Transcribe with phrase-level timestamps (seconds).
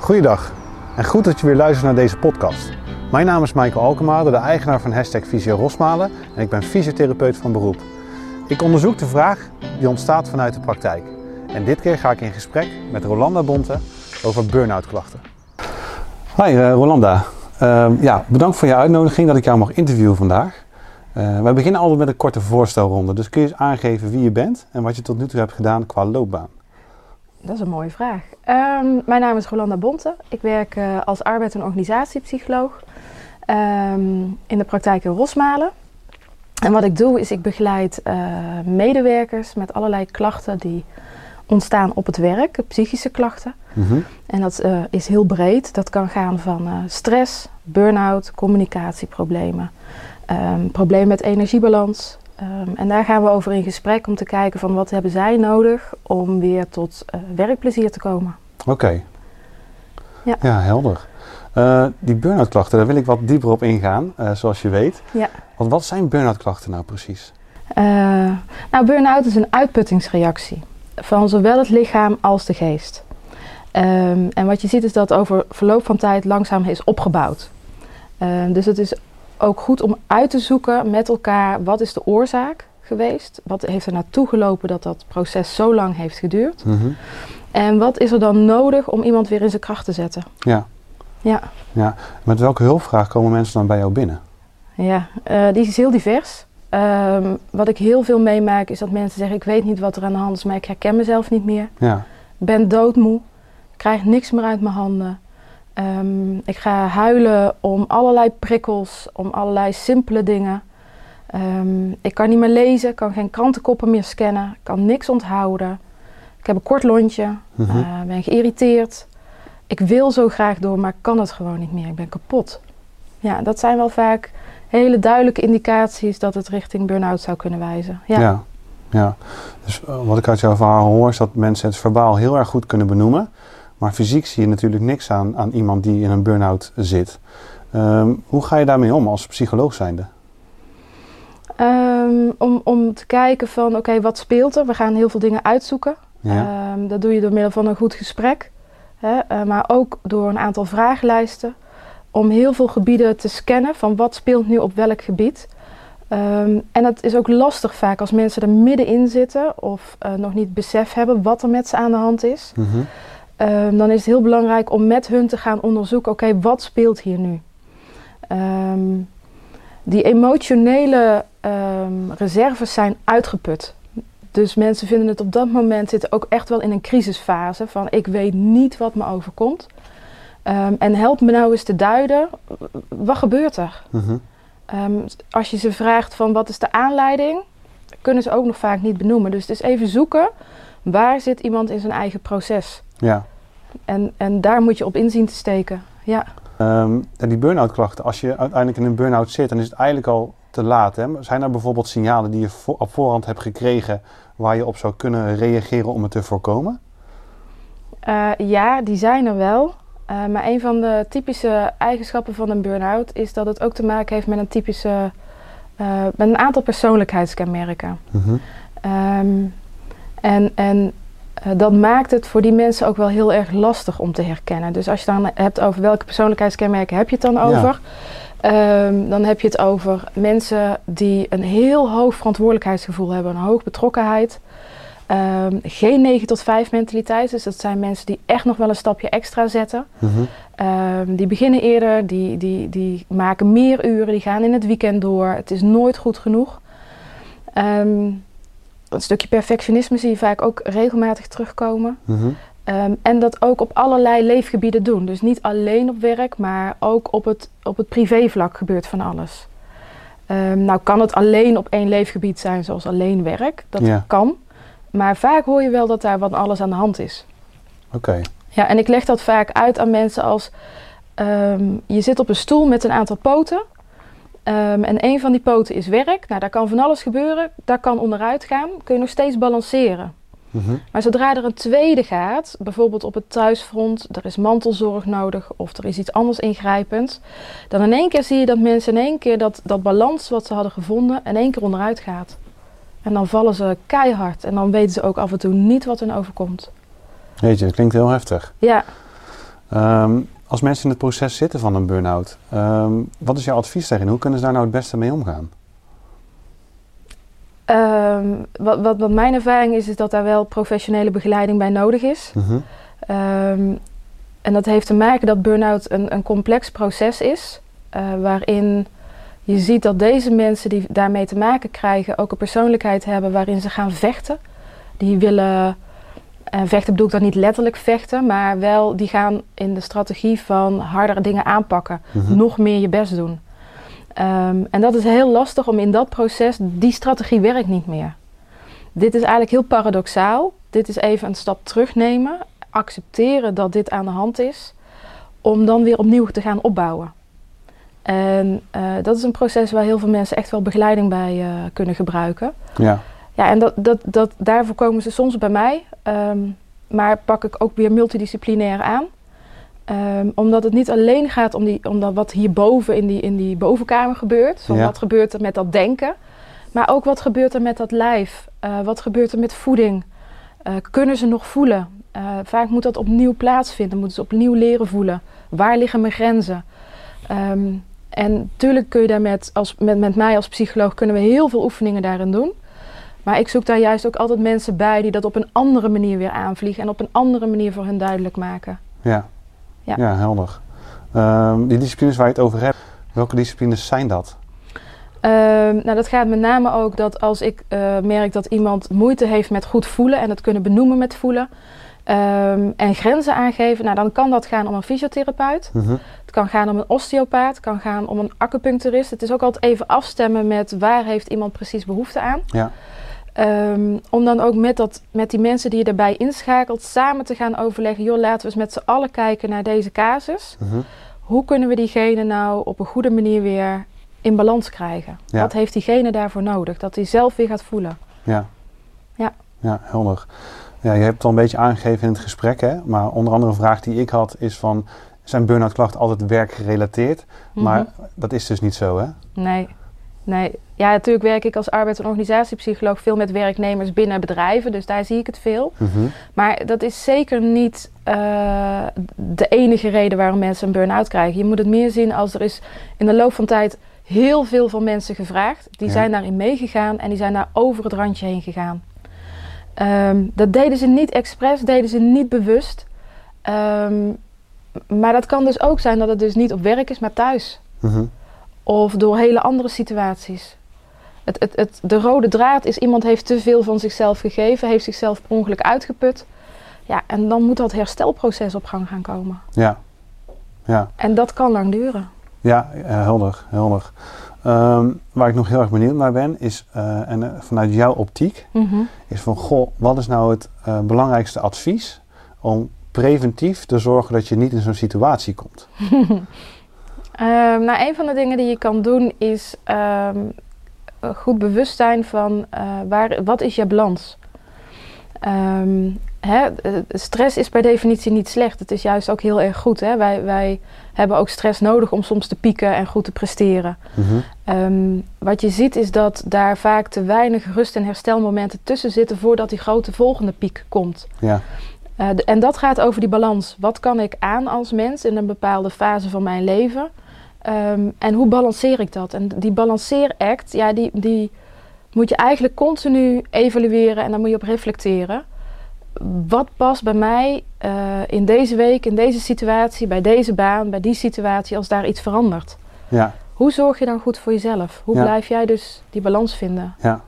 [0.00, 0.52] Goeiedag
[0.96, 2.70] en goed dat je weer luistert naar deze podcast.
[3.10, 7.36] Mijn naam is Michael Alkemade, de eigenaar van hashtag Fysio Rosmalen en ik ben fysiotherapeut
[7.36, 7.76] van beroep.
[8.48, 11.02] Ik onderzoek de vraag die ontstaat vanuit de praktijk.
[11.46, 13.78] En dit keer ga ik in gesprek met Rolanda Bonte
[14.24, 15.20] over burn-out klachten.
[16.36, 17.24] Hi uh, Rolanda,
[17.62, 20.64] uh, ja, bedankt voor je uitnodiging dat ik jou mag interviewen vandaag.
[21.16, 24.30] Uh, wij beginnen altijd met een korte voorstelronde, dus kun je eens aangeven wie je
[24.30, 26.48] bent en wat je tot nu toe hebt gedaan qua loopbaan?
[27.42, 28.22] Dat is een mooie vraag.
[28.48, 30.14] Um, mijn naam is Rolanda Bonte.
[30.28, 32.82] Ik werk uh, als arbeid- en organisatiepsycholoog
[33.46, 35.70] um, in de praktijk in Rosmalen.
[36.62, 38.14] En wat ik doe is ik begeleid uh,
[38.64, 40.84] medewerkers met allerlei klachten die
[41.46, 43.54] ontstaan op het werk, psychische klachten.
[43.72, 44.04] Mm -hmm.
[44.26, 45.74] En dat uh, is heel breed.
[45.74, 49.70] Dat kan gaan van stress, burn-out, communicatieproblemen,
[50.30, 54.60] um, problemen met energiebalans, Um, en daar gaan we over in gesprek om te kijken
[54.60, 58.36] van wat hebben zij nodig om weer tot uh, werkplezier te komen.
[58.60, 58.70] Oké.
[58.70, 59.04] Okay.
[60.22, 60.36] Ja.
[60.42, 61.06] ja, helder.
[61.54, 65.02] Uh, die burn-out klachten, daar wil ik wat dieper op ingaan, uh, zoals je weet.
[65.10, 65.28] Ja.
[65.56, 67.32] Want wat zijn burn-out klachten nou precies?
[68.70, 70.62] nou, burn-out is een uitputtingsreactie
[70.96, 73.04] van zowel het lichaam als de geest.
[73.72, 77.50] Um, en wat je ziet is dat over verloop van tijd langzaam is opgebouwd.
[78.18, 78.94] Um, dus het is
[79.40, 83.40] ook goed om uit te zoeken met elkaar wat is de oorzaak geweest.
[83.44, 86.64] Wat heeft er naartoe gelopen dat dat proces zo lang heeft geduurd.
[86.64, 86.96] Mm -hmm.
[87.50, 90.22] En wat is er dan nodig om iemand weer in zijn kracht te zetten.
[90.38, 90.66] Ja.
[91.20, 91.40] Ja.
[91.72, 91.94] ja.
[92.22, 94.20] Met welke hulpvraag komen mensen dan bij jou binnen?
[94.74, 96.46] Ja, uh, die is heel divers.
[96.70, 99.36] Um, wat ik heel veel meemaak is dat mensen zeggen...
[99.36, 101.68] ik weet niet wat er aan de hand is, maar ik herken mezelf niet meer.
[101.78, 102.04] Ja.
[102.38, 103.20] ben doodmoe,
[103.76, 105.18] krijg niks meer uit mijn handen...
[105.74, 110.62] Um, ik ga huilen om allerlei prikkels, om allerlei simpele dingen.
[111.34, 115.80] Um, ik kan niet meer lezen, kan geen krantenkoppen meer scannen, kan niks onthouden.
[116.38, 117.78] Ik heb een kort lontje, mm -hmm.
[117.78, 119.06] uh, ben geïrriteerd.
[119.66, 121.86] Ik wil zo graag door, maar kan het gewoon niet meer.
[121.86, 122.60] Ik ben kapot.
[123.18, 124.30] Ja, dat zijn wel vaak
[124.68, 128.00] hele duidelijke indicaties dat het richting burn-out zou kunnen wijzen.
[128.06, 128.20] Ja.
[128.20, 128.42] ja,
[128.90, 129.16] ja.
[129.64, 132.48] Dus uh, wat ik uit jouw verhaal hoor is dat mensen het verbaal heel erg
[132.48, 133.30] goed kunnen benoemen.
[133.80, 137.18] Maar fysiek zie je natuurlijk niks aan, aan iemand die in een burn-out zit.
[137.74, 140.04] Um, hoe ga je daarmee om als psycholoog zijnde?
[141.60, 144.66] Um, om, om te kijken van, oké, okay, wat speelt er?
[144.66, 145.94] We gaan heel veel dingen uitzoeken.
[146.20, 146.72] Ja.
[146.72, 148.50] Um, dat doe je door middel van een goed gesprek.
[148.96, 149.18] Hè?
[149.32, 151.54] Uh, maar ook door een aantal vragenlijsten.
[152.10, 155.48] Om heel veel gebieden te scannen van wat speelt nu op welk gebied.
[156.08, 160.34] Um, en het is ook lastig vaak als mensen er middenin zitten of uh, nog
[160.34, 162.52] niet besef hebben wat er met ze aan de hand is.
[162.56, 162.86] Mm -hmm.
[163.42, 166.62] Um, dan is het heel belangrijk om met hun te gaan onderzoeken: oké, okay, wat
[166.62, 167.40] speelt hier nu?
[168.28, 169.08] Um,
[169.82, 173.74] die emotionele um, reserves zijn uitgeput.
[174.30, 177.86] Dus mensen vinden het op dat moment zitten ook echt wel in een crisisfase van
[177.90, 179.66] ik weet niet wat me overkomt.
[180.78, 182.28] en help me nou eens te duiden,
[182.88, 183.82] wat gebeurt er?
[183.90, 184.02] Uh
[184.66, 184.88] -huh.
[185.30, 187.40] als je ze vraagt van wat is de aanleiding,
[188.00, 189.30] kunnen ze ook nog vaak niet benoemen.
[189.30, 190.28] Dus het is even zoeken,
[190.82, 192.82] waar zit iemand in zijn eigen proces?
[193.00, 193.24] Ja.
[193.84, 195.82] En, en daar moet je op inzien te steken.
[196.04, 196.26] Ja.
[196.60, 199.72] Um, en die burn-out klachten, als je uiteindelijk in een burn-out zit, dan is het
[199.72, 200.96] eigenlijk al te laat.
[200.96, 201.06] Hè?
[201.20, 204.02] Zijn er bijvoorbeeld signalen die je voor, op voorhand hebt gekregen
[204.36, 206.80] waar je op zou kunnen reageren om het te voorkomen?
[208.08, 209.74] Uh, ja, die zijn er wel.
[210.10, 213.84] Uh, maar een van de typische eigenschappen van een burn-out is dat het ook te
[213.84, 215.10] maken heeft met een typische,
[215.80, 217.98] uh, met een aantal persoonlijkheidskenmerken.
[218.10, 218.40] Mm -hmm.
[218.92, 219.54] um,
[220.20, 220.92] en, en
[221.46, 224.72] uh, dat maakt het voor die mensen ook wel heel erg lastig om te herkennen.
[224.72, 227.80] Dus als je dan hebt over welke persoonlijkheidskenmerken heb je het dan over?
[228.42, 228.86] Ja.
[228.86, 233.62] Um, dan heb je het over mensen die een heel hoog verantwoordelijkheidsgevoel hebben, een hoog
[233.62, 234.40] betrokkenheid.
[235.10, 237.30] Um, geen 9 tot 5 mentaliteit.
[237.30, 239.86] Dus dat zijn mensen die echt nog wel een stapje extra zetten.
[239.98, 240.66] Mm -hmm.
[240.66, 245.00] um, die beginnen eerder, die, die, die maken meer uren, die gaan in het weekend
[245.00, 245.26] door.
[245.26, 246.60] Het is nooit goed genoeg.
[247.54, 248.24] Um,
[248.90, 251.98] een stukje perfectionisme zie je vaak ook regelmatig terugkomen.
[252.04, 252.36] Mm -hmm.
[252.74, 255.06] um, en dat ook op allerlei leefgebieden doen.
[255.06, 259.48] Dus niet alleen op werk, maar ook op het, op het privévlak gebeurt van alles.
[260.26, 263.64] Um, nou kan het alleen op één leefgebied zijn, zoals alleen werk.
[263.68, 264.04] Dat ja.
[264.06, 264.36] kan.
[264.90, 267.24] Maar vaak hoor je wel dat daar wat alles aan de hand is.
[267.86, 267.96] Oké.
[267.96, 268.24] Okay.
[268.48, 270.50] Ja, en ik leg dat vaak uit aan mensen als...
[271.14, 273.62] Um, je zit op een stoel met een aantal poten...
[274.44, 276.28] Um, en een van die poten is werk.
[276.28, 277.50] Nou, daar kan van alles gebeuren.
[277.64, 278.68] Daar kan onderuit gaan.
[278.84, 280.14] Kun je nog steeds balanceren.
[280.50, 280.80] Mm -hmm.
[280.92, 285.76] Maar zodra er een tweede gaat, bijvoorbeeld op het thuisfront, er is mantelzorg nodig of
[285.76, 287.20] er is iets anders ingrijpends,
[287.68, 290.46] dan in één keer zie je dat mensen in één keer dat, dat balans wat
[290.46, 292.36] ze hadden gevonden, in één keer onderuit gaat.
[293.02, 296.00] En dan vallen ze keihard en dan weten ze ook af en toe niet wat
[296.00, 296.70] hun overkomt.
[297.40, 298.54] Weet je, dat klinkt heel heftig.
[298.58, 298.84] Ja.
[299.68, 300.20] Ehm,
[300.50, 304.08] als mensen in het proces zitten van een burn-out, ehm, wat is jouw advies daarin?
[304.08, 305.50] Hoe kunnen ze daar nou het beste mee omgaan?
[307.64, 312.02] Ehm, wat, wat, wat, mijn ervaring is, is dat daar wel professionele begeleiding bij nodig
[312.02, 312.32] is.
[312.34, 312.58] Mhm.
[313.00, 313.74] Ehm,
[314.42, 317.60] en dat heeft te maken dat burn-out een, een complex proces is,
[317.90, 318.86] eh, waarin
[319.42, 323.60] je ziet dat deze mensen die daarmee te maken krijgen ook een persoonlijkheid hebben waarin
[323.60, 324.38] ze gaan vechten.
[324.96, 325.76] Die willen,
[326.54, 330.40] uh, vechten bedoel ik dan niet letterlijk vechten, maar wel die gaan in de strategie
[330.40, 332.36] van hardere dingen aanpakken, Mhm.
[332.36, 333.40] nog meer je best doen.
[334.14, 338.14] Ehm, en dat is heel lastig om in dat proces, die strategie werkt niet meer.
[338.92, 340.52] Dit is eigenlijk heel paradoxaal.
[340.70, 342.38] Dit is even een stap terugnemen,
[342.70, 344.74] accepteren dat dit aan de hand is,
[345.40, 347.12] om dan weer opnieuw te gaan opbouwen.
[348.02, 351.48] En eh, dat is een proces waar heel veel mensen echt wel begeleiding bij eh,
[351.72, 352.52] kunnen gebruiken.
[352.76, 353.00] Ja,
[353.40, 356.38] Ja, en dat, dat, dat, daarvoor komen ze soms bij mij, ehm,
[356.86, 359.04] maar pak ik ook weer multidisciplinair aan.
[359.84, 363.36] Ehm, omdat het niet alleen gaat om, die, om dat wat hierboven in die, in
[363.36, 364.62] die bovenkamer gebeurt.
[364.62, 364.84] Van Ja.
[364.84, 366.14] wat gebeurt er met dat denken.
[366.72, 368.48] Maar ook wat gebeurt er met dat lijf.
[368.60, 370.04] Eh, wat gebeurt er met voeding.
[370.62, 371.88] Eh, kunnen ze nog voelen?
[372.10, 373.98] Eh, vaak moet dat opnieuw plaatsvinden.
[373.98, 375.22] Moeten ze opnieuw leren voelen.
[375.48, 376.64] Waar liggen mijn grenzen?
[377.28, 377.72] Ehm,
[378.08, 381.48] en natuurlijk kun je daar met, als, met, met mij als psycholoog kunnen we heel
[381.48, 382.52] veel oefeningen daarin doen.
[383.22, 386.18] Maar ik zoek daar juist ook altijd mensen bij die dat op een andere manier
[386.18, 386.82] weer aanvliegen.
[386.82, 388.78] En op een andere manier voor hun duidelijk maken.
[389.02, 389.28] ja.
[389.82, 389.94] Ja.
[389.98, 390.60] ja helder.
[391.12, 392.76] Ehm, die disciplines waar je het over hebt,
[393.12, 394.36] welke disciplines zijn dat?
[395.20, 399.26] Ehm, nou, dat gaat met name ook dat als ik eh, merk dat iemand moeite
[399.26, 401.48] heeft met goed voelen en het kunnen benoemen met voelen
[402.04, 405.70] ehm, en grenzen aangeven, nou, dan kan dat gaan om een fysiotherapeut.
[405.72, 405.90] Mhm.
[405.90, 409.10] Het kan gaan om een osteopaat, het kan gaan om een acupuncturist.
[409.10, 412.40] Het is ook altijd even afstemmen met waar heeft iemand precies behoefte aan.
[412.46, 412.70] Ja.
[413.40, 417.34] Ehm, om dan ook met, dat, met die mensen die je daarbij inschakelt samen te
[417.34, 418.04] gaan overleggen.
[418.04, 420.56] Joh, laten we eens met z'n allen kijken naar deze casus.
[420.58, 420.80] Mhm.
[421.20, 423.86] Hoe kunnen we diegene nou op een goede manier weer
[424.20, 425.18] in balans krijgen?
[425.26, 425.40] Ja.
[425.40, 426.78] Wat heeft diegene daarvoor nodig?
[426.78, 427.98] Dat hij zelf weer gaat voelen.
[428.22, 428.46] Ja.
[429.14, 429.32] Ja.
[429.58, 430.26] Ja, helder.
[430.80, 432.76] Ja, je hebt het al een beetje aangegeven in het gesprek, hè?
[432.84, 434.86] maar onder andere een vraag die ik had is van,
[435.24, 437.24] zijn burn-out klachten altijd werkgerelateerd?
[437.52, 437.90] Maar Mhm.
[438.14, 439.06] dat is dus niet zo, hè?
[439.34, 439.68] Nee.
[440.24, 440.50] Nee.
[440.74, 444.72] Ja, natuurlijk werk ik als arbeids- en organisatiepsycholoog veel met werknemers binnen bedrijven.
[444.72, 445.72] Dus daar zie ik het veel.
[445.76, 446.06] Mhm.
[446.34, 451.38] Maar dat is zeker niet eh, de enige reden waarom mensen een burn-out krijgen.
[451.38, 452.60] Je moet het meer zien als er is
[452.96, 455.68] in de loop van tijd heel veel van mensen gevraagd.
[455.70, 455.92] Die Ja.
[455.92, 458.82] zijn daarin meegegaan en die zijn daar over het randje heen gegaan.
[459.74, 462.86] Ehm, dat deden ze niet expres, deden ze niet bewust.
[463.42, 463.94] Ehm,
[464.86, 467.60] maar dat kan dus ook zijn dat het dus niet op werk is, maar thuis.
[467.80, 468.04] Mhm.
[468.70, 470.56] Of door hele andere situaties.
[471.24, 474.84] Het, het, het, de rode draad is iemand heeft te veel van zichzelf gegeven, heeft
[474.84, 476.26] zichzelf per ongeluk uitgeput.
[476.86, 479.40] Ja, en dan moet dat herstelproces op gang gaan komen.
[479.50, 479.78] Ja.
[480.64, 480.90] Ja.
[480.96, 482.08] En dat kan lang duren.
[482.40, 483.92] Ja, eh, helder, helder.
[484.42, 487.92] Ehm, waar ik nog heel erg benieuwd naar ben, is, eh, en eh, vanuit jouw
[487.92, 488.46] optiek,
[489.06, 490.48] is van, goh, wat is nou het
[490.86, 492.00] belangrijkste advies
[492.40, 495.68] om preventief te zorgen dat je niet in zo'n situatie komt?
[497.20, 500.18] Ehm, nou, een van de dingen die je kan doen is ehm,
[501.16, 504.18] goed bewust zijn van eh, waar, wat is je balans.
[505.20, 505.90] Ehm,
[506.20, 508.58] hè, eh, stress is per definitie niet slecht.
[508.58, 509.80] Het is juist ook heel erg goed.
[509.80, 509.96] Hè?
[509.96, 510.60] Wij, wij
[510.92, 513.78] hebben ook stress nodig om soms te pieken en goed te presteren.
[513.94, 514.98] Mhm.
[515.18, 519.48] Wat je ziet is dat daar vaak te weinig rust- en herstelmomenten tussen zitten voordat
[519.48, 521.06] die grote volgende piek komt.
[521.18, 521.40] Ja,
[522.00, 523.56] Eh, en dat gaat over die balans.
[523.58, 526.88] Wat kan ik aan als mens in een bepaalde fase van mijn leven?
[527.42, 529.14] Ehm, en hoe balanceer ik dat?
[529.14, 531.30] En die balanceeract, ja, die, die
[531.92, 535.24] moet je eigenlijk continu evalueren en daar moet je op reflecteren.
[536.28, 537.70] Wat past bij mij eh,
[538.06, 542.00] in deze week, in deze situatie, bij deze baan, bij die situatie als daar iets
[542.00, 542.56] verandert?
[542.88, 544.82] ja, Hoe zorg je dan goed voor jezelf?
[544.84, 545.02] Hoe Ja.
[545.02, 546.74] blijf jij dus die balans vinden?
[546.82, 547.00] ja,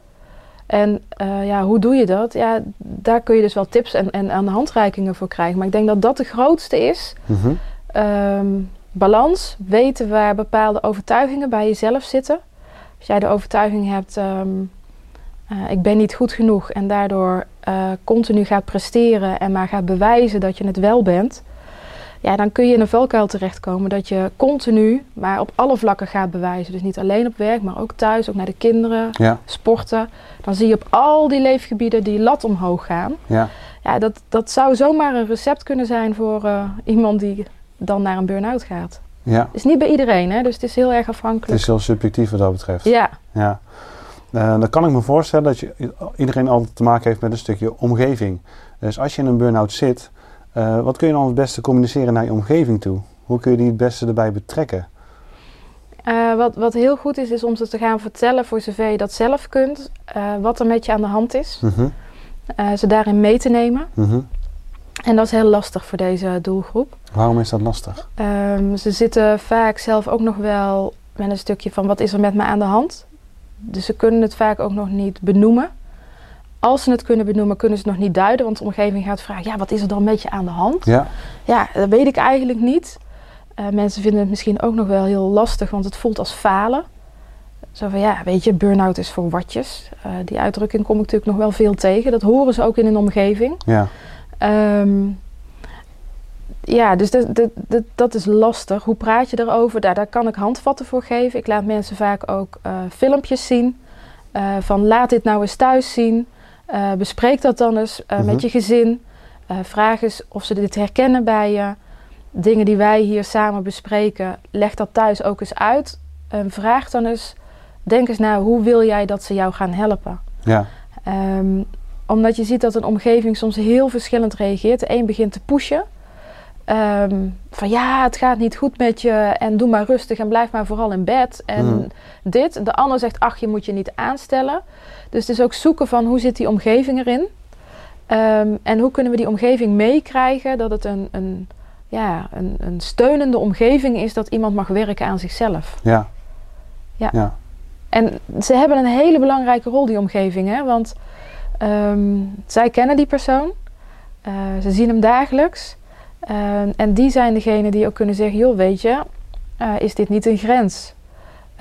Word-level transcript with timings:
En 0.67 1.03
eh, 1.09 1.47
ja, 1.47 1.65
hoe 1.65 1.79
doe 1.79 1.95
je 1.95 2.07
dat? 2.07 2.33
Ja, 2.33 2.61
daar 2.79 3.21
kun 3.21 3.37
je 3.37 3.43
dus 3.43 3.55
wel 3.55 3.67
tips 3.69 3.95
en, 3.95 4.11
en 4.11 4.31
aan 4.31 4.45
de 4.45 4.51
handreikingen 4.51 5.15
voor 5.15 5.29
krijgen. 5.29 5.57
Maar 5.59 5.67
ik 5.67 5.73
denk 5.73 5.87
dat 5.87 6.03
dat 6.03 6.17
de 6.17 6.25
grootste 6.25 6.81
is. 6.87 7.15
Ehm, 7.87 8.47
balans, 8.93 9.57
weten 9.67 10.09
waar 10.09 10.35
bepaalde 10.35 10.83
overtuigingen 10.83 11.51
bij 11.51 11.67
jezelf 11.67 12.03
zitten. 12.03 12.39
Als 12.99 13.07
jij 13.07 13.19
de 13.19 13.27
overtuiging 13.27 13.89
hebt, 13.89 14.17
ehm, 14.17 14.49
eh, 15.49 15.71
ik 15.71 15.83
ben 15.83 15.97
niet 15.97 16.15
goed 16.15 16.33
genoeg 16.33 16.71
en 16.71 16.87
daardoor 16.87 17.47
eh, 17.61 17.91
continu 18.05 18.45
gaat 18.45 18.65
presteren 18.65 19.39
en 19.39 19.53
maar 19.53 19.69
gaat 19.69 19.85
bewijzen 19.85 20.41
dat 20.41 20.59
je 20.59 20.67
het 20.67 20.77
wel 20.77 21.03
bent. 21.03 21.43
Ja, 22.21 22.37
dan 22.37 22.53
kun 22.53 22.67
je 22.67 22.75
in 22.75 22.81
een 22.81 22.89
valkuil 22.89 23.27
terechtkomen 23.27 23.91
dat 23.91 24.09
je 24.09 24.31
continu, 24.37 25.05
maar 25.13 25.41
op 25.41 25.53
alle 25.55 25.77
vlakken 25.77 26.07
gaat 26.07 26.31
bewijzen. 26.31 26.73
Dus 26.73 26.83
niet 26.83 26.99
alleen 26.99 27.27
op 27.27 27.37
werk, 27.37 27.63
maar 27.63 27.81
ook 27.81 27.93
thuis, 27.97 28.29
ook 28.29 28.35
naar 28.35 28.47
de 28.47 28.55
kinderen, 28.59 29.09
ja, 29.13 29.39
sporten. 29.45 30.09
Dan 30.41 30.55
zie 30.55 30.67
je 30.67 30.75
op 30.75 30.87
al 30.91 31.29
die 31.29 31.41
leefgebieden 31.41 32.05
die 32.05 32.21
lat 32.21 32.45
omhoog 32.45 32.87
gaan. 32.87 33.15
ja, 33.27 33.49
Ja, 33.83 33.99
dat, 33.99 34.23
dat 34.29 34.51
zou 34.51 34.77
zomaar 34.77 35.15
een 35.15 35.27
recept 35.27 35.63
kunnen 35.63 35.87
zijn 35.87 36.15
voor 36.15 36.45
eh, 36.45 36.65
iemand 36.85 37.21
die 37.21 37.47
dan 37.85 38.03
naar 38.03 38.17
een 38.17 38.27
burn-out 38.27 38.63
gaat. 38.63 39.01
ja. 39.23 39.39
Het 39.39 39.49
is 39.53 39.65
niet 39.65 39.79
bij 39.79 39.89
iedereen, 39.89 40.31
hè? 40.31 40.43
dus 40.43 40.55
het 40.55 40.63
is 40.63 40.75
heel 40.75 40.93
erg 40.93 41.07
Het 41.07 41.15
afhankelijk. 41.15 41.61
is 41.61 41.67
heel 41.67 41.79
subjectief 41.79 42.31
wat 42.31 42.39
dat 42.41 42.53
betreft. 42.53 42.85
Ja, 42.85 43.11
Ja. 43.33 43.61
Eh, 44.31 44.61
dan 44.61 44.71
kan 44.71 44.85
ik 44.87 44.91
me 44.93 45.01
voorstellen 45.01 45.45
dat 45.45 45.59
je, 45.59 45.93
iedereen 46.17 46.49
altijd 46.49 46.77
te 46.77 46.83
maken 46.83 47.09
heeft 47.09 47.21
met 47.21 47.33
een 47.33 47.39
stukje 47.39 47.79
omgeving. 47.79 48.41
Dus 48.79 48.99
als 48.99 49.17
je 49.17 49.23
in 49.23 49.29
een 49.29 49.37
burn-out 49.37 49.73
zit, 49.73 50.11
Uh, 50.57 50.81
wat 50.81 50.97
kun 50.97 51.07
je 51.07 51.13
dan 51.13 51.27
het 51.27 51.35
beste 51.35 51.61
communiceren 51.61 52.13
naar 52.13 52.25
je 52.25 52.33
omgeving 52.33 52.81
toe? 52.81 52.99
Hoe 53.25 53.41
kun 53.41 53.51
je 53.51 53.57
die 53.57 53.67
het 53.67 53.77
beste 53.77 54.07
erbij 54.07 54.33
betrekken? 54.33 54.89
Uh, 56.09 56.35
wat, 56.35 56.55
wat 56.55 56.73
heel 56.73 56.97
goed 56.97 57.19
is, 57.19 57.31
is 57.31 57.45
om 57.45 57.57
ze 57.57 57.69
te 57.69 57.79
gaan 57.79 58.01
vertellen, 58.01 58.45
voor 58.45 58.61
zover 58.61 58.91
je 58.91 58.97
dat 58.97 59.13
zelf 59.13 59.49
kunt, 59.49 59.91
wat 60.41 60.61
er 60.61 60.67
met 60.67 60.87
je 60.87 60.93
aan 60.93 61.01
de 61.01 61.07
hand 61.07 61.35
is. 61.35 61.61
Mm 61.63 61.93
ze 62.77 62.87
daarin 62.87 63.21
mee 63.21 63.39
te 63.39 63.49
nemen. 63.49 63.87
Mm 63.95 64.27
En 65.03 65.17
dat 65.17 65.25
is 65.25 65.31
heel 65.31 65.49
lastig 65.49 65.85
voor 65.85 65.99
deze 65.99 66.39
doelgroep. 66.43 66.97
Waarom 67.13 67.41
is 67.41 67.49
dat 67.49 67.61
lastig? 67.61 68.09
Um, 68.21 68.77
ze 68.77 68.91
zitten 68.91 69.39
vaak 69.39 69.79
zelf 69.79 70.09
ook 70.09 70.21
nog 70.21 70.37
wel 70.37 70.95
met 71.17 71.31
een 71.31 71.39
stukje 71.39 71.71
van 71.71 71.87
wat 71.87 72.01
is 72.01 72.13
er 72.13 72.21
met 72.21 72.35
me 72.35 72.43
aan 72.43 72.59
de 72.59 72.65
hand. 72.65 73.07
Dus 73.57 73.85
ze 73.85 73.93
kunnen 73.93 74.23
het 74.23 74.35
vaak 74.35 74.61
ook 74.61 74.73
nog 74.73 74.91
niet 74.91 75.21
benoemen. 75.21 75.71
Als 76.59 76.83
ze 76.83 76.91
het 76.91 77.03
kunnen 77.03 77.27
benoemen, 77.27 77.57
kunnen 77.57 77.79
ze 77.79 77.85
het 77.85 77.93
nog 77.93 78.05
niet 78.05 78.15
duiden. 78.15 78.45
Want 78.45 78.59
de 78.59 78.65
omgeving 78.65 79.05
gaat 79.05 79.21
vragen, 79.21 79.45
ja, 79.45 79.57
wat 79.57 79.71
is 79.71 79.83
er 79.83 79.89
dan 79.89 80.05
met 80.05 80.23
je 80.23 80.31
aan 80.31 80.45
de 80.45 80.51
hand? 80.51 80.85
Ja, 80.85 81.07
ja 81.45 81.69
dat 81.75 81.89
weet 81.89 82.07
ik 82.07 82.17
eigenlijk 82.17 82.61
niet. 82.61 82.99
Uh, 83.61 83.69
mensen 83.69 84.03
vinden 84.03 84.21
het 84.21 84.31
misschien 84.31 84.63
ook 84.63 84.75
nog 84.75 84.87
wel 84.87 85.05
heel 85.05 85.29
lastig, 85.29 85.71
want 85.71 85.85
het 85.85 85.97
voelt 85.97 86.19
als 86.19 86.33
falen. 86.33 86.85
Zo 87.73 87.89
van, 87.89 88.01
ja, 88.01 88.21
weet 88.25 88.45
je, 88.45 88.53
burn-out 88.53 88.99
is 88.99 89.11
voor 89.11 89.31
watjes. 89.31 89.91
Uh, 90.07 90.13
die 90.25 90.41
uitdrukking 90.41 90.85
kom 90.85 90.95
ik 90.95 91.01
natuurlijk 91.01 91.31
nog 91.31 91.41
wel 91.41 91.51
veel 91.51 91.75
tegen. 91.75 92.11
Dat 92.11 92.23
horen 92.23 92.55
ze 92.55 92.63
ook 92.63 92.77
in 92.77 92.87
een 92.87 92.97
omgeving. 92.97 93.55
Ja. 93.67 93.89
Um, 94.43 95.21
ja, 96.61 96.97
dus 96.97 97.11
dat, 97.11 97.35
dat, 97.35 97.51
dat, 97.55 97.83
dat, 97.95 98.15
is 98.15 98.25
lastig. 98.25 98.85
Hoe 98.85 98.95
praat 98.95 99.31
je 99.31 99.41
erover? 99.41 99.81
Daar, 99.81 99.95
daar 99.95 100.07
kan 100.07 100.29
ik 100.29 100.35
handvatten 100.35 100.87
voor 100.87 101.03
geven. 101.03 101.39
Ik 101.39 101.47
laat 101.47 101.65
mensen 101.65 101.97
vaak 101.97 102.31
ook 102.31 102.59
uh, 102.67 102.73
filmpjes 102.91 103.47
zien. 103.47 103.81
Uh, 104.33 104.57
van 104.61 104.87
laat 104.87 105.11
dit 105.11 105.25
nou 105.25 105.41
eens 105.41 105.57
thuis 105.57 105.93
zien. 105.93 106.27
Uh, 106.75 106.93
bespreek 106.93 107.41
dat 107.41 107.59
dan 107.59 107.77
eens 107.77 108.03
met 108.25 108.41
je 108.41 108.49
gezin. 108.49 109.03
vraag 109.63 110.03
eens 110.03 110.23
of 110.29 110.45
ze 110.45 110.55
dit 110.55 110.75
herkennen 110.75 111.25
bij 111.25 111.53
je. 111.53 111.75
Dingen 112.31 112.65
die 112.65 112.77
wij 112.77 113.01
hier 113.01 113.25
samen 113.25 113.63
bespreken, 113.63 114.39
leg 114.51 114.75
dat 114.75 114.89
thuis 114.93 115.23
ook 115.23 115.41
eens 115.41 115.55
uit. 115.55 115.99
vraag 116.49 116.91
dan 116.91 117.05
eens, 117.05 117.35
denk 117.83 118.09
eens 118.09 118.19
nou, 118.19 118.43
hoe 118.45 118.63
wil 118.63 118.85
jij 118.85 119.07
dat 119.07 119.23
ze 119.23 119.35
jou 119.35 119.53
gaan 119.53 119.73
helpen? 119.73 120.21
Ja. 120.45 120.67
Um, 121.39 121.67
omdat 122.13 122.37
je 122.37 122.45
ziet 122.45 122.61
dat 122.61 122.75
een 122.75 122.85
omgeving 122.85 123.37
soms 123.37 123.57
heel 123.57 123.89
verschillend 123.89 124.35
reageert. 124.35 124.81
De 124.81 124.91
een 124.91 125.07
begint 125.07 125.33
te 125.33 125.41
pushen. 125.41 125.85
Um, 126.67 127.39
van 127.51 127.69
ja, 127.69 128.03
het 128.03 128.17
gaat 128.17 128.39
niet 128.39 128.57
goed 128.57 128.79
met 128.79 129.03
je 129.03 129.11
en 129.39 129.57
doe 129.57 129.69
maar 129.69 129.85
rustig 129.85 130.19
en 130.19 130.29
blijf 130.29 130.51
maar 130.51 130.67
vooral 130.67 130.93
in 130.93 131.05
bed. 131.05 131.43
En 131.47 131.65
mm. 131.65 131.87
dit. 132.23 132.65
De 132.65 132.73
ander 132.73 132.99
zegt, 132.99 133.21
ach, 133.21 133.37
je 133.37 133.49
moet 133.49 133.65
je 133.65 133.73
niet 133.73 133.93
aanstellen. 133.95 134.61
Dus 135.11 135.27
het 135.27 135.39
is 135.39 135.45
ook 135.45 135.53
zoeken 135.53 135.89
van 135.89 136.05
hoe 136.05 136.21
zit 136.21 136.37
die 136.37 136.49
omgeving 136.49 136.99
erin. 136.99 137.21
Um, 137.21 138.59
en 138.63 138.79
hoe 138.79 138.91
kunnen 138.91 139.13
we 139.13 139.19
die 139.19 139.29
omgeving 139.29 139.73
meekrijgen 139.73 140.59
dat 140.59 140.71
het 140.71 140.85
een, 140.85 141.09
een, 141.11 141.49
ja, 141.89 142.29
een, 142.33 142.57
een 142.61 142.81
steunende 142.81 143.39
omgeving 143.39 143.97
is 143.97 144.15
dat 144.15 144.29
iemand 144.29 144.55
mag 144.55 144.69
werken 144.69 145.07
aan 145.07 145.19
zichzelf. 145.19 145.79
Ja. 145.83 146.09
Ja. 146.97 147.09
ja. 147.13 147.35
En 147.89 148.19
ze 148.41 148.55
hebben 148.55 148.79
een 148.79 148.87
hele 148.87 149.19
belangrijke 149.19 149.71
rol, 149.71 149.87
die 149.87 149.99
omgeving. 149.99 150.49
Hè? 150.49 150.65
Want 150.65 150.95
um, 151.63 152.35
zij 152.47 152.71
kennen 152.71 152.97
die 152.97 153.07
persoon. 153.07 153.51
Uh, 154.29 154.33
ze 154.63 154.71
zien 154.71 154.89
hem 154.89 155.01
dagelijks. 155.01 155.77
Uh, 156.31 156.61
en 156.81 156.95
die 156.95 157.11
zijn 157.11 157.35
degene 157.35 157.71
die 157.71 157.87
ook 157.87 157.95
kunnen 157.95 158.15
zeggen: 158.15 158.39
joh, 158.39 158.57
weet 158.57 158.81
je, 158.81 159.03
uh, 159.59 159.75
is 159.79 159.95
dit 159.95 160.09
niet 160.09 160.27
een 160.27 160.37
grens? 160.37 160.95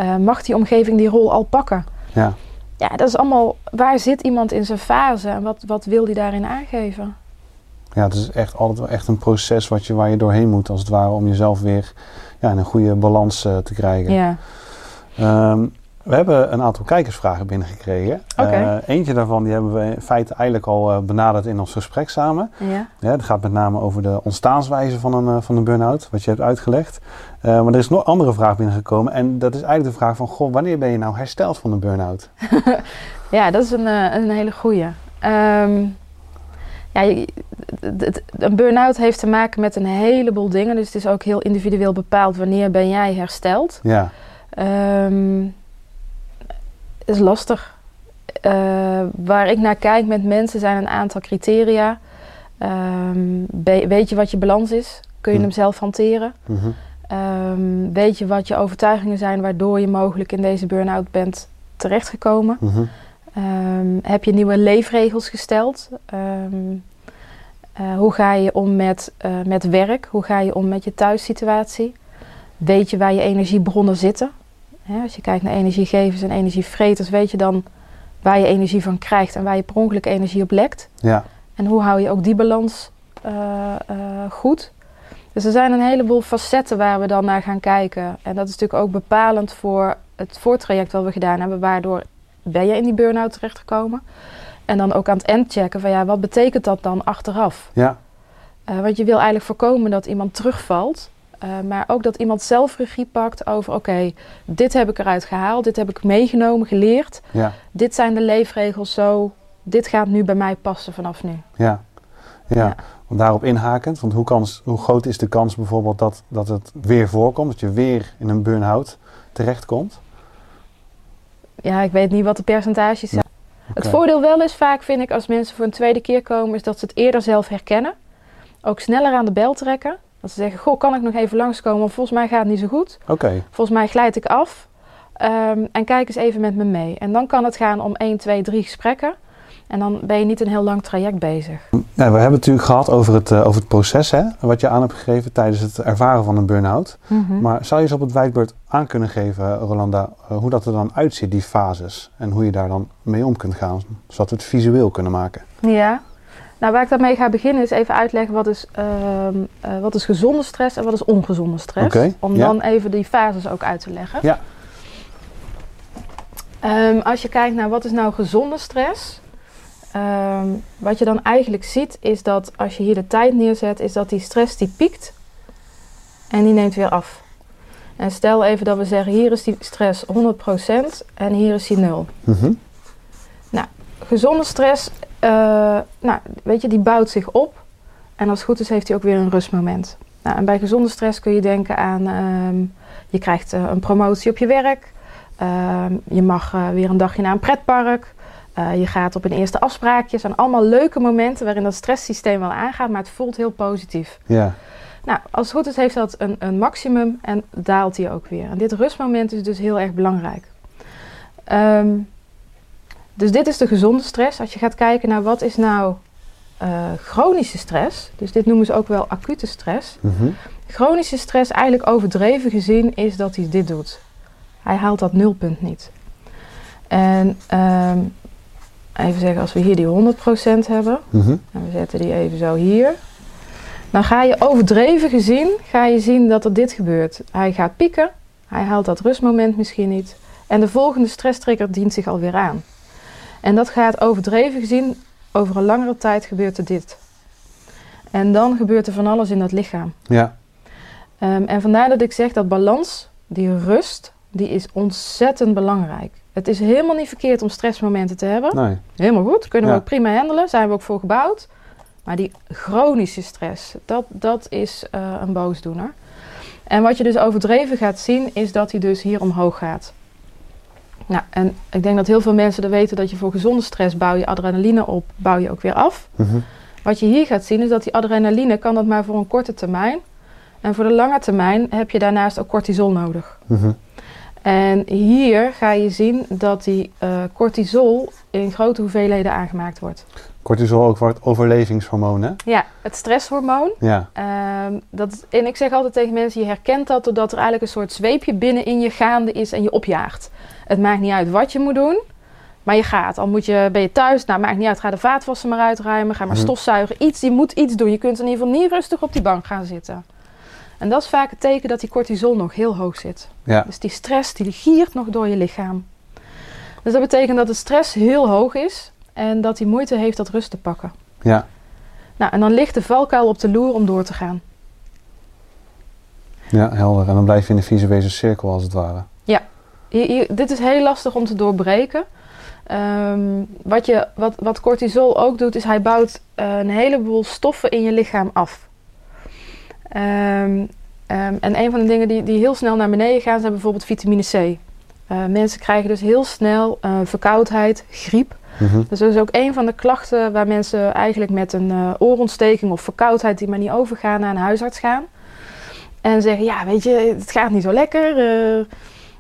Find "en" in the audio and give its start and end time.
5.29-5.41, 29.13-29.39, 76.21-76.31, 79.35-79.43, 81.55-81.65, 88.21-88.35, 94.65-94.77, 135.71-135.85, 136.97-137.11, 139.67-139.79, 152.17-152.31, 160.77-160.83, 176.29-176.43, 177.95-178.11, 181.13-181.33, 188.15-188.29, 190.37-190.45, 207.21-207.43, 208.49-208.57, 226.87-227.37, 231.29-231.65, 240.47-240.59, 243.41-243.55, 248.12-248.33, 251.43-251.62, 266.63-266.83, 271.29-271.55, 280.61-280.75, 284.41-284.83, 295.29-295.45, 299.51-299.63, 310.77-310.89, 319.22-319.42, 322.31-322.40, 327.07-327.14, 341.40-341.60, 356.01-356.21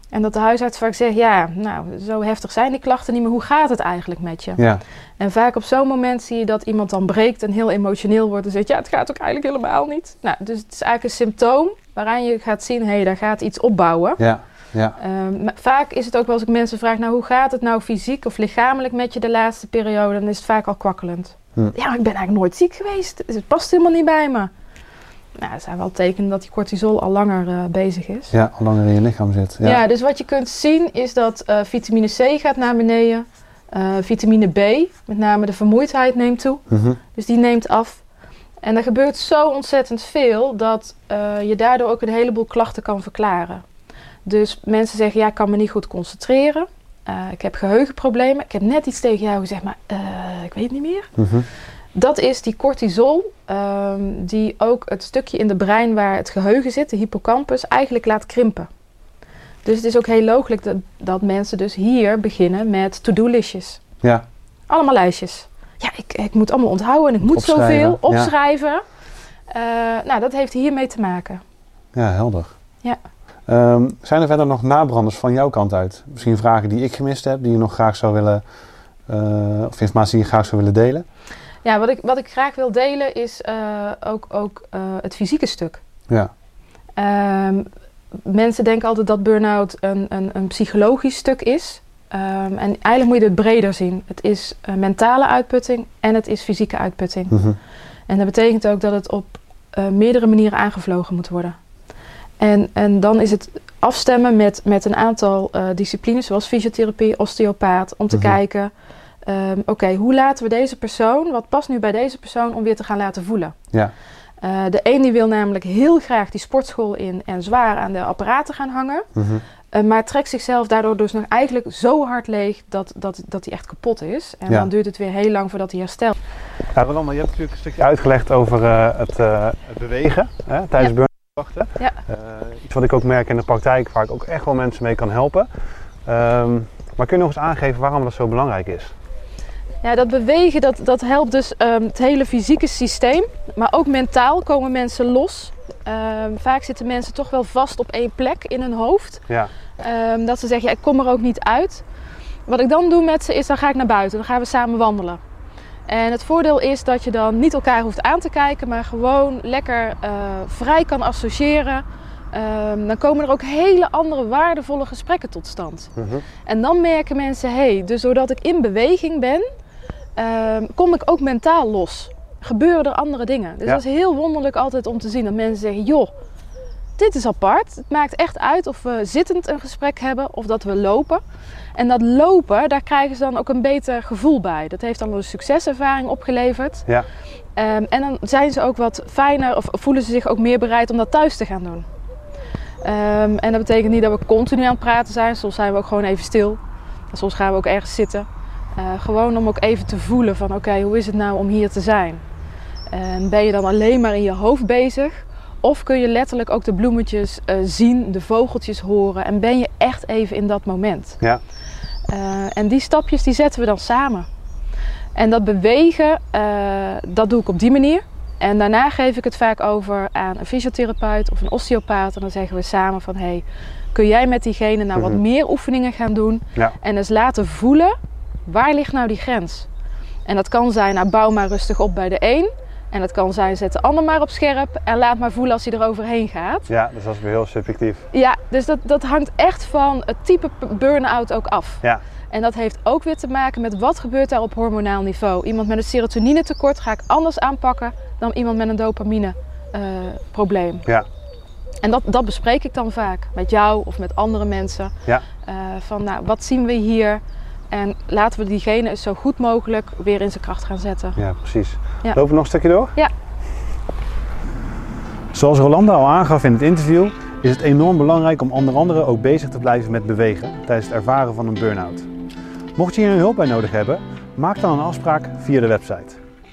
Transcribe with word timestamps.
en 0.09 0.21
dat 0.21 0.33
de 0.33 0.39
huisarts 0.39 0.77
vaak 0.77 0.93
zegt, 0.93 1.15
ja, 1.15 1.49
nou 1.53 1.85
zo 2.05 2.23
heftig 2.23 2.51
zijn 2.51 2.71
die 2.71 2.79
klachten 2.79 3.13
niet 3.13 3.21
meer. 3.21 3.31
Hoe 3.31 3.41
gaat 3.41 3.69
het 3.69 3.79
eigenlijk 3.79 4.19
met 4.21 4.43
je? 4.43 4.53
Ja. 4.57 4.77
En 5.17 5.31
vaak 5.31 5.55
op 5.55 5.63
zo'n 5.63 5.87
moment 5.87 6.21
zie 6.21 6.37
je 6.37 6.45
dat 6.45 6.63
iemand 6.63 6.89
dan 6.89 7.05
breekt 7.05 7.43
en 7.43 7.51
heel 7.51 7.71
emotioneel 7.71 8.27
wordt 8.29 8.45
en 8.45 8.51
zegt, 8.51 8.67
ja 8.67 8.75
het 8.77 8.87
gaat 8.87 9.09
ook 9.09 9.17
eigenlijk 9.17 9.55
helemaal 9.55 9.85
niet. 9.85 10.15
Nou, 10.21 10.35
dus 10.39 10.57
het 10.57 10.71
is 10.73 10.81
eigenlijk 10.81 11.03
een 11.03 11.25
symptoom 11.25 11.69
waaraan 11.93 12.25
je 12.25 12.39
gaat 12.39 12.63
zien, 12.63 12.81
hé, 12.85 12.93
hey, 12.95 13.03
daar 13.03 13.17
gaat 13.17 13.41
iets 13.41 13.59
opbouwen. 13.59 14.13
Ja. 14.17 14.43
Ja. 14.71 14.95
Ehm, 15.01 15.43
maar 15.43 15.53
vaak 15.55 15.91
is 15.91 16.05
het 16.05 16.17
ook 16.17 16.25
wel 16.25 16.33
als 16.33 16.43
ik 16.43 16.49
mensen 16.49 16.77
vraag, 16.77 16.97
nou 16.97 17.13
hoe 17.13 17.23
gaat 17.23 17.51
het 17.51 17.61
nou 17.61 17.81
fysiek 17.81 18.25
of 18.25 18.37
lichamelijk 18.37 18.93
met 18.93 19.13
je 19.13 19.19
de 19.19 19.29
laatste 19.29 19.67
periode, 19.67 20.19
dan 20.19 20.29
is 20.29 20.37
het 20.37 20.45
vaak 20.45 20.67
al 20.67 20.75
kwakkelend. 20.75 21.37
Hm. 21.53 21.59
Ja, 21.59 21.85
maar 21.87 21.97
ik 21.97 22.03
ben 22.03 22.13
eigenlijk 22.13 22.31
nooit 22.31 22.55
ziek 22.55 22.73
geweest. 22.73 23.23
Het 23.25 23.47
past 23.47 23.71
helemaal 23.71 23.91
niet 23.91 24.05
bij 24.05 24.29
me. 24.29 24.47
Nou, 25.39 25.51
dat 25.51 25.63
zijn 25.63 25.77
wel 25.77 25.91
tekenen 25.91 26.29
dat 26.29 26.41
die 26.41 26.49
cortisol 26.49 27.01
al 27.01 27.11
langer 27.11 27.47
eh, 27.47 27.65
bezig 27.65 28.07
is. 28.07 28.29
Ja, 28.31 28.51
al 28.59 28.65
langer 28.65 28.85
in 28.85 28.93
je 28.93 29.01
lichaam 29.01 29.33
zit. 29.33 29.55
Ja. 29.59 29.69
Ja. 29.69 29.87
dus 29.87 30.01
wat 30.01 30.17
je 30.17 30.25
kunt 30.25 30.49
zien 30.49 30.93
is 30.93 31.13
dat 31.13 31.41
eh, 31.41 31.59
vitamine 31.63 32.07
C 32.07 32.39
gaat 32.39 32.55
naar 32.55 32.75
beneden. 32.75 33.25
Eh, 33.69 33.95
vitamine 34.01 34.47
B, 34.47 34.89
met 35.05 35.17
name 35.17 35.45
de 35.45 35.53
vermoeidheid, 35.53 36.15
neemt 36.15 36.39
toe. 36.39 36.57
Mhm. 36.67 36.93
Dus 37.15 37.25
die 37.25 37.37
neemt 37.37 37.67
af. 37.67 38.01
En 38.59 38.77
er 38.77 38.83
gebeurt 38.83 39.17
zo 39.17 39.47
ontzettend 39.47 40.01
veel 40.01 40.55
dat 40.55 40.95
je 41.41 41.53
daardoor 41.57 41.89
ook 41.89 42.01
een 42.01 42.09
heleboel 42.09 42.45
klachten 42.45 42.83
kan 42.83 43.01
verklaren. 43.01 43.63
Dus 44.23 44.59
mensen 44.63 44.97
zeggen, 44.97 45.19
ja, 45.19 45.27
ik 45.27 45.33
kan 45.33 45.49
me 45.49 45.57
niet 45.57 45.69
goed 45.69 45.87
concentreren. 45.87 46.67
Eh, 47.03 47.31
ik 47.31 47.41
heb 47.41 47.55
geheugenproblemen. 47.55 48.45
Ik 48.45 48.51
heb 48.51 48.61
net 48.61 48.85
iets 48.85 48.99
tegen 48.99 49.25
jou 49.25 49.39
gezegd, 49.39 49.63
maar 49.63 49.77
eh, 49.85 49.97
ik 50.43 50.53
weet 50.53 50.63
het 50.63 50.73
niet 50.73 50.81
meer. 50.81 51.09
Mhm. 51.13 51.39
Dat 51.91 52.19
is 52.19 52.41
die 52.41 52.55
cortisol, 52.55 53.33
ehm, 53.45 54.01
die 54.17 54.55
ook 54.57 54.83
het 54.85 55.03
stukje 55.03 55.37
in 55.37 55.47
de 55.47 55.55
brein 55.55 55.93
waar 55.93 56.15
het 56.15 56.29
geheugen 56.29 56.71
zit, 56.71 56.89
de 56.89 56.95
hippocampus, 56.95 57.67
eigenlijk 57.67 58.05
laat 58.05 58.25
krimpen. 58.25 58.67
Dus 59.63 59.75
het 59.75 59.85
is 59.85 59.97
ook 59.97 60.05
heel 60.05 60.23
logisch 60.23 60.61
dat, 60.61 60.75
dat 60.97 61.21
mensen 61.21 61.57
dus 61.57 61.75
hier 61.75 62.19
beginnen 62.19 62.69
met 62.69 63.03
to-do-listjes. 63.03 63.81
Ja. 63.99 64.27
Allemaal 64.65 64.93
lijstjes. 64.93 65.47
Ja, 65.77 65.89
ik, 65.95 66.13
ik 66.13 66.33
moet 66.33 66.51
allemaal 66.51 66.69
onthouden 66.69 67.13
en 67.13 67.19
ik 67.19 67.25
moet 67.25 67.35
Opschrijven, 67.35 67.65
zoveel 67.65 67.97
ja. 68.11 68.19
opschrijven. 68.19 68.81
Eh, 69.45 69.61
nou, 70.05 70.19
dat 70.19 70.31
heeft 70.31 70.53
hiermee 70.53 70.87
te 70.87 71.01
maken. 71.01 71.41
Ja, 71.93 72.11
helder. 72.11 72.45
Ja. 72.81 72.97
Ehm, 73.51 73.89
zijn 74.01 74.21
er 74.21 74.27
verder 74.27 74.45
nog 74.45 74.63
nabranders 74.63 75.17
van 75.17 75.33
jouw 75.33 75.49
kant 75.49 75.73
uit? 75.73 76.03
Misschien 76.05 76.37
vragen 76.37 76.69
die 76.69 76.83
ik 76.83 76.95
gemist 76.95 77.25
heb, 77.25 77.43
die 77.43 77.51
je 77.51 77.57
nog 77.57 77.73
graag 77.73 77.95
zou 77.95 78.13
willen, 78.13 78.43
eh, 79.05 79.65
of 79.67 79.81
informatie 79.81 80.15
die 80.15 80.23
je 80.23 80.31
graag 80.31 80.45
zou 80.45 80.57
willen 80.57 80.73
delen? 80.73 81.05
Ja, 81.61 81.79
wat 81.79 81.89
ik, 81.89 81.99
wat 82.01 82.17
ik 82.17 82.31
graag 82.31 82.55
wil 82.55 82.71
delen 82.71 83.13
is 83.13 83.41
eh, 83.41 83.91
ook, 84.05 84.25
ook 84.29 84.61
eh, 84.69 84.79
het 85.01 85.15
fysieke 85.15 85.45
stuk. 85.45 85.81
Ja. 86.07 86.33
Ehm, 86.93 87.63
mensen 88.23 88.63
denken 88.63 88.87
altijd 88.87 89.07
dat 89.07 89.23
burn-out 89.23 89.77
een, 89.79 90.05
een, 90.09 90.29
een 90.33 90.47
psychologisch 90.47 91.15
stuk 91.15 91.41
is. 91.41 91.81
Ehm, 92.07 92.57
en 92.57 92.75
eigenlijk 92.81 93.05
moet 93.05 93.17
je 93.17 93.23
het 93.23 93.35
breder 93.35 93.73
zien. 93.73 94.03
Het 94.05 94.23
is 94.23 94.55
mentale 94.75 95.27
uitputting 95.27 95.85
en 95.99 96.15
het 96.15 96.27
is 96.27 96.41
fysieke 96.41 96.77
uitputting. 96.77 97.29
Mhm. 97.29 97.51
En 98.05 98.17
dat 98.17 98.25
betekent 98.25 98.67
ook 98.67 98.81
dat 98.81 98.91
het 98.91 99.11
op 99.11 99.25
meerdere 99.91 100.27
manieren 100.27 100.57
aangevlogen 100.57 101.15
moet 101.15 101.29
worden. 101.29 101.55
En, 102.41 102.69
en 102.73 102.99
dan 102.99 103.21
is 103.21 103.31
het 103.31 103.49
afstemmen 103.79 104.35
met, 104.35 104.61
met 104.63 104.85
een 104.85 104.95
aantal 104.95 105.49
eh, 105.51 105.63
disciplines, 105.75 106.25
zoals 106.25 106.45
fysiotherapie, 106.47 107.19
osteopaat, 107.19 107.93
om 107.97 108.07
te 108.07 108.15
Mhm. 108.15 108.25
kijken: 108.25 108.71
ehm, 109.23 109.59
oké, 109.65 109.93
hoe 109.95 110.13
laten 110.13 110.43
we 110.43 110.49
deze 110.49 110.77
persoon, 110.77 111.31
wat 111.31 111.49
past 111.49 111.69
nu 111.69 111.79
bij 111.79 111.91
deze 111.91 112.17
persoon 112.17 112.53
om 112.55 112.63
weer 112.63 112.75
te 112.75 112.83
gaan 112.83 112.97
laten 112.97 113.23
voelen? 113.23 113.53
Ja. 113.69 113.91
Eh, 114.39 114.63
de 114.69 114.79
een 114.83 115.01
die 115.01 115.11
wil 115.11 115.27
namelijk 115.27 115.63
heel 115.63 115.99
graag 115.99 116.29
die 116.29 116.39
sportschool 116.39 116.95
in 116.95 117.21
en 117.25 117.43
zwaar 117.43 117.77
aan 117.77 117.91
de 117.93 118.03
apparaten 118.03 118.53
gaan 118.53 118.69
hangen. 118.69 119.03
Mhm. 119.13 119.25
eh, 119.69 119.81
maar 119.83 120.05
trekt 120.05 120.29
zichzelf 120.29 120.67
daardoor 120.67 120.97
dus 120.97 121.11
nog 121.11 121.23
eigenlijk 121.27 121.65
zo 121.69 122.05
hard 122.05 122.27
leeg 122.27 122.61
dat, 122.69 122.93
dat, 122.95 123.21
dat 123.27 123.45
hij 123.45 123.53
echt 123.53 123.65
kapot 123.65 124.01
is. 124.01 124.33
En 124.39 124.51
Ja. 124.51 124.59
dan 124.59 124.69
duurt 124.69 124.85
het 124.85 124.97
weer 124.97 125.11
heel 125.11 125.31
lang 125.31 125.49
voordat 125.49 125.71
hij 125.71 125.79
herstelt. 125.79 126.17
Ja, 126.75 126.83
Rolanda, 126.83 127.11
je 127.11 127.17
hebt 127.17 127.29
natuurlijk 127.29 127.51
een 127.51 127.61
stukje 127.61 127.83
uitgelegd 127.83 128.31
over 128.31 128.61
uh, 128.61 128.97
het, 128.97 129.19
uh, 129.19 129.45
het, 129.45 129.77
bewegen 129.77 130.29
hè, 130.45 130.67
tijdens 130.67 130.97
ja. 130.97 131.05
Ja. 131.33 131.91
Uh, 132.09 132.15
iets 132.63 132.73
wat 132.73 132.83
ik 132.83 132.93
ook 132.93 133.03
merk 133.03 133.29
in 133.29 133.37
de 133.37 133.43
praktijk, 133.43 133.89
waar 133.89 134.03
ik 134.03 134.11
ook 134.11 134.23
echt 134.23 134.45
wel 134.45 134.53
mensen 134.53 134.83
mee 134.83 134.95
kan 134.95 135.11
helpen. 135.11 135.47
Um, 136.09 136.67
maar 136.95 137.05
kun 137.05 137.17
je 137.17 137.23
nog 137.23 137.27
eens 137.27 137.37
aangeven 137.37 137.81
waarom 137.81 138.03
dat 138.03 138.13
zo 138.13 138.27
belangrijk 138.27 138.67
is? 138.67 138.93
Ja, 139.83 139.95
dat 139.95 140.07
bewegen 140.07 140.61
dat, 140.61 140.79
dat 140.83 141.01
helpt 141.01 141.31
dus 141.31 141.53
um, 141.57 141.83
het 141.83 141.97
hele 141.97 142.25
fysieke 142.25 142.67
systeem. 142.67 143.23
Maar 143.55 143.67
ook 143.71 143.87
mentaal 143.87 144.43
komen 144.43 144.71
mensen 144.71 145.05
los. 145.05 145.51
Um, 145.87 146.39
vaak 146.39 146.63
zitten 146.63 146.87
mensen 146.87 147.13
toch 147.13 147.29
wel 147.29 147.43
vast 147.43 147.79
op 147.79 147.91
één 147.91 148.11
plek 148.15 148.45
in 148.45 148.61
hun 148.61 148.73
hoofd. 148.73 149.19
Ja. 149.27 149.47
Um, 150.13 150.25
dat 150.25 150.39
ze 150.39 150.47
zeggen, 150.47 150.69
ja, 150.69 150.75
ik 150.75 150.81
kom 150.81 150.99
er 150.99 151.07
ook 151.07 151.21
niet 151.21 151.39
uit. 151.39 151.83
Wat 152.45 152.59
ik 152.59 152.69
dan 152.69 152.89
doe 152.89 153.03
met 153.03 153.23
ze 153.23 153.35
is, 153.35 153.47
dan 153.47 153.57
ga 153.57 153.69
ik 153.69 153.75
naar 153.75 153.85
buiten. 153.85 154.17
Dan 154.17 154.27
gaan 154.27 154.39
we 154.39 154.45
samen 154.45 154.77
wandelen. 154.77 155.19
En 155.91 156.11
het 156.11 156.23
voordeel 156.23 156.59
is 156.59 156.83
dat 156.83 157.03
je 157.03 157.11
dan 157.11 157.39
niet 157.39 157.53
elkaar 157.53 157.81
hoeft 157.81 158.01
aan 158.01 158.19
te 158.19 158.29
kijken, 158.29 158.67
maar 158.67 158.83
gewoon 158.83 159.39
lekker 159.41 159.87
uh, 160.03 160.11
vrij 160.45 160.85
kan 160.85 161.01
associëren. 161.01 161.85
Um, 162.71 162.87
dan 162.87 162.97
komen 162.97 163.25
er 163.25 163.31
ook 163.31 163.41
hele 163.41 163.91
andere 163.91 164.27
waardevolle 164.27 164.85
gesprekken 164.85 165.29
tot 165.29 165.47
stand. 165.47 165.89
-hmm. 165.93 166.21
En 166.45 166.61
dan 166.61 166.81
merken 166.81 167.15
mensen, 167.15 167.49
hé, 167.49 167.55
hey, 167.55 167.83
dus 167.85 168.01
doordat 168.01 168.29
ik 168.29 168.39
in 168.39 168.61
beweging 168.61 169.19
ben, 169.19 169.43
um, 170.55 170.67
kom 170.75 170.93
ik 170.93 171.01
ook 171.05 171.19
mentaal 171.19 171.69
los. 171.71 172.09
Gebeuren 172.39 172.83
er 172.83 172.93
andere 172.93 173.25
dingen. 173.25 173.57
Dus 173.57 173.67
Ja. 173.67 173.73
dat 173.73 173.85
is 173.85 173.91
heel 173.91 174.15
wonderlijk 174.15 174.55
altijd 174.55 174.87
om 174.87 174.97
te 174.97 175.09
zien 175.09 175.23
dat 175.23 175.33
mensen 175.33 175.61
zeggen, 175.61 175.83
joh, 175.83 176.07
dit 176.95 177.15
is 177.15 177.25
apart. 177.25 177.75
Het 177.75 177.89
maakt 177.89 178.15
echt 178.15 178.39
uit 178.39 178.67
of 178.67 178.81
we 178.81 178.99
zittend 179.03 179.47
een 179.49 179.59
gesprek 179.59 179.99
hebben 179.99 180.35
of 180.35 180.45
dat 180.45 180.63
we 180.63 180.75
lopen. 180.75 181.19
En 181.75 181.87
dat 181.87 182.01
lopen, 182.01 182.69
daar 182.69 182.83
krijgen 182.83 183.15
ze 183.15 183.23
dan 183.23 183.37
ook 183.37 183.49
een 183.49 183.61
beter 183.61 184.03
gevoel 184.03 184.41
bij. 184.41 184.67
Dat 184.67 184.81
heeft 184.81 184.99
dan 184.99 185.13
een 185.13 185.23
succeservaring 185.23 186.07
opgeleverd. 186.07 186.83
Ja. 186.87 187.03
Um, 187.55 187.85
en 187.89 188.01
dan 188.01 188.17
zijn 188.21 188.51
ze 188.51 188.61
ook 188.61 188.77
wat 188.77 189.03
fijner 189.07 189.55
of 189.55 189.65
voelen 189.71 190.03
ze 190.03 190.11
zich 190.11 190.27
ook 190.27 190.39
meer 190.39 190.59
bereid 190.59 190.89
om 190.89 190.97
dat 190.97 191.11
thuis 191.11 191.37
te 191.37 191.45
gaan 191.45 191.63
doen. 191.63 191.85
Um, 192.85 193.37
en 193.37 193.51
dat 193.51 193.61
betekent 193.61 193.91
niet 193.91 194.01
dat 194.01 194.19
we 194.19 194.25
continu 194.25 194.63
aan 194.63 194.69
het 194.69 194.79
praten 194.79 195.13
zijn. 195.13 195.35
Soms 195.35 195.55
zijn 195.55 195.71
we 195.71 195.77
ook 195.77 195.85
gewoon 195.85 196.03
even 196.03 196.23
stil. 196.23 196.57
En 197.11 197.17
soms 197.17 197.33
gaan 197.33 197.51
we 197.51 197.57
ook 197.57 197.65
ergens 197.65 197.95
zitten. 197.95 198.27
Uh, 198.77 199.01
gewoon 199.01 199.37
om 199.37 199.47
ook 199.47 199.63
even 199.63 199.85
te 199.85 199.97
voelen 199.97 200.35
van 200.35 200.47
oké, 200.47 200.55
okay, 200.55 200.81
hoe 200.81 200.97
is 200.97 201.05
het 201.05 201.15
nou 201.15 201.37
om 201.37 201.47
hier 201.47 201.69
te 201.69 201.81
zijn? 201.81 202.19
En 202.89 203.29
ben 203.29 203.45
je 203.45 203.51
dan 203.51 203.65
alleen 203.65 204.01
maar 204.01 204.15
in 204.15 204.23
je 204.23 204.31
hoofd 204.31 204.65
bezig? 204.65 205.25
Of 205.61 205.83
kun 205.83 205.99
je 205.99 206.07
letterlijk 206.07 206.49
ook 206.49 206.63
de 206.63 206.73
bloemetjes 206.73 207.39
uh, 207.45 207.55
zien, 207.63 208.11
de 208.11 208.21
vogeltjes 208.21 208.79
horen 208.79 209.25
en 209.25 209.39
ben 209.39 209.59
je 209.59 209.69
echt 209.77 210.07
even 210.07 210.35
in 210.35 210.47
dat 210.47 210.65
moment? 210.65 211.17
Ja. 211.19 211.39
Uh, 212.13 212.45
en 212.57 212.67
die 212.67 212.79
stapjes 212.79 213.23
die 213.23 213.33
zetten 213.33 213.59
we 213.59 213.65
dan 213.65 213.77
samen. 213.77 214.25
En 215.13 215.29
dat 215.29 215.43
bewegen, 215.43 216.19
uh, 216.35 216.41
dat 217.07 217.29
doe 217.29 217.41
ik 217.41 217.49
op 217.49 217.59
die 217.59 217.71
manier. 217.71 218.01
En 218.37 218.57
daarna 218.57 218.89
geef 218.89 219.17
ik 219.17 219.23
het 219.23 219.37
vaak 219.37 219.59
over 219.61 220.09
aan 220.11 220.37
een 220.37 220.45
fysiotherapeut 220.45 221.31
of 221.31 221.41
een 221.41 221.51
osteopaat. 221.51 222.15
En 222.15 222.21
dan 222.21 222.31
zeggen 222.31 222.55
we 222.55 222.61
samen 222.61 223.01
van, 223.01 223.15
hey, 223.15 223.43
kun 223.91 224.07
jij 224.07 224.27
met 224.27 224.43
diegene 224.43 224.83
nou 224.83 225.01
wat 225.01 225.11
Mhm. 225.11 225.21
meer 225.21 225.49
oefeningen 225.49 225.91
gaan 225.93 226.13
doen? 226.13 226.41
Ja. 226.53 226.71
En 226.81 226.97
eens 226.97 227.09
laten 227.09 227.47
voelen, 227.47 227.97
waar 228.43 228.73
ligt 228.73 228.91
nou 228.93 229.07
die 229.07 229.17
grens? 229.17 229.67
En 230.23 230.35
dat 230.35 230.49
kan 230.49 230.71
zijn, 230.71 230.95
nou 230.95 231.09
bouw 231.09 231.29
maar 231.29 231.47
rustig 231.47 231.79
op 231.79 231.95
bij 231.95 232.09
de 232.09 232.17
een. 232.19 232.49
En 232.91 232.99
dat 232.99 233.11
kan 233.11 233.33
zijn, 233.33 233.57
zet 233.57 233.73
de 233.73 233.81
ander 233.81 234.03
maar 234.03 234.21
op 234.21 234.29
scherp 234.29 234.79
en 234.83 234.97
laat 234.97 235.17
maar 235.17 235.31
voelen 235.31 235.53
als 235.53 235.65
hij 235.65 235.79
er 235.79 235.85
overheen 235.85 236.27
gaat. 236.27 236.67
ja, 236.67 236.89
dus 236.93 237.03
dat 237.03 237.15
is 237.15 237.21
weer 237.21 237.31
heel 237.31 237.45
subjectief. 237.45 237.97
Ja, 238.11 238.35
dus 238.49 238.65
dat, 238.65 238.79
dat 238.81 239.03
hangt 239.03 239.31
echt 239.35 239.65
van 239.65 240.01
het 240.05 240.15
type 240.21 240.49
burn-out 240.69 241.33
ook 241.33 241.47
af. 241.47 241.77
Ja. 241.81 242.01
En 242.29 242.41
dat 242.41 242.53
heeft 242.53 242.77
ook 242.83 243.03
weer 243.03 243.15
te 243.15 243.27
maken 243.27 243.61
met 243.61 243.79
wat 243.79 243.99
gebeurt 243.99 244.29
daar 244.29 244.41
op 244.41 244.53
hormonaal 244.53 245.01
niveau. 245.01 245.45
Iemand 245.45 245.67
met 245.67 245.77
een 245.77 245.83
serotonine 245.83 246.43
tekort 246.43 246.79
ga 246.79 246.91
ik 246.91 247.01
anders 247.07 247.39
aanpakken 247.39 247.93
dan 248.19 248.31
iemand 248.31 248.57
met 248.57 248.69
een 248.69 248.75
dopamine 248.75 249.33
uh, 249.75 249.81
probleem. 250.31 250.79
Ja. 250.85 251.05
En 251.81 251.91
dat, 251.91 252.01
dat 252.05 252.25
bespreek 252.25 252.63
ik 252.63 252.73
dan 252.73 252.91
vaak 252.91 253.27
met 253.35 253.49
jou 253.49 253.81
of 253.85 253.99
met 253.99 254.15
andere 254.15 254.45
mensen. 254.45 254.91
Ja. 255.05 255.21
Uh, 255.49 255.55
van 255.79 256.03
nou, 256.03 256.25
wat 256.25 256.43
zien 256.43 256.65
we 256.65 256.73
hier? 256.73 257.21
En 257.71 257.95
laten 258.07 258.39
we 258.39 258.45
diegene 258.45 258.95
zo 258.95 259.13
goed 259.13 259.37
mogelijk 259.37 259.89
weer 260.03 260.21
in 260.21 260.31
zijn 260.31 260.43
kracht 260.43 260.63
gaan 260.63 260.77
zetten. 260.77 261.13
Ja, 261.15 261.33
precies. 261.33 261.77
Ja. 262.03 262.07
Lopen 262.15 262.27
we 262.27 262.33
nog 262.33 262.43
een 262.43 262.49
stukje 262.49 262.69
door? 262.69 262.89
Ja. 262.95 263.09
Zoals 265.31 265.59
Rolanda 265.59 265.93
al 265.93 266.07
aangaf 266.07 266.43
in 266.43 266.53
het 266.53 266.61
interview, 266.61 267.09
is 267.41 267.49
het 267.49 267.61
enorm 267.61 267.97
belangrijk 267.97 268.41
om 268.41 268.51
onder 268.51 268.75
andere 268.75 269.05
ook 269.05 269.21
bezig 269.21 269.49
te 269.49 269.59
blijven 269.59 269.91
met 269.91 270.05
bewegen 270.05 270.49
tijdens 270.65 270.87
het 270.87 270.95
ervaren 270.95 271.35
van 271.35 271.47
een 271.47 271.53
burn-out. 271.53 272.03
Mocht 272.75 272.95
je 272.95 273.01
hier 273.01 273.17
hulp 273.17 273.35
bij 273.35 273.47
nodig 273.47 273.71
hebben, 273.71 273.99
maak 274.35 274.59
dan 274.59 274.79
een 274.79 274.85
afspraak 274.85 275.29
via 275.37 275.59
de 275.59 275.67
website. 275.67 276.20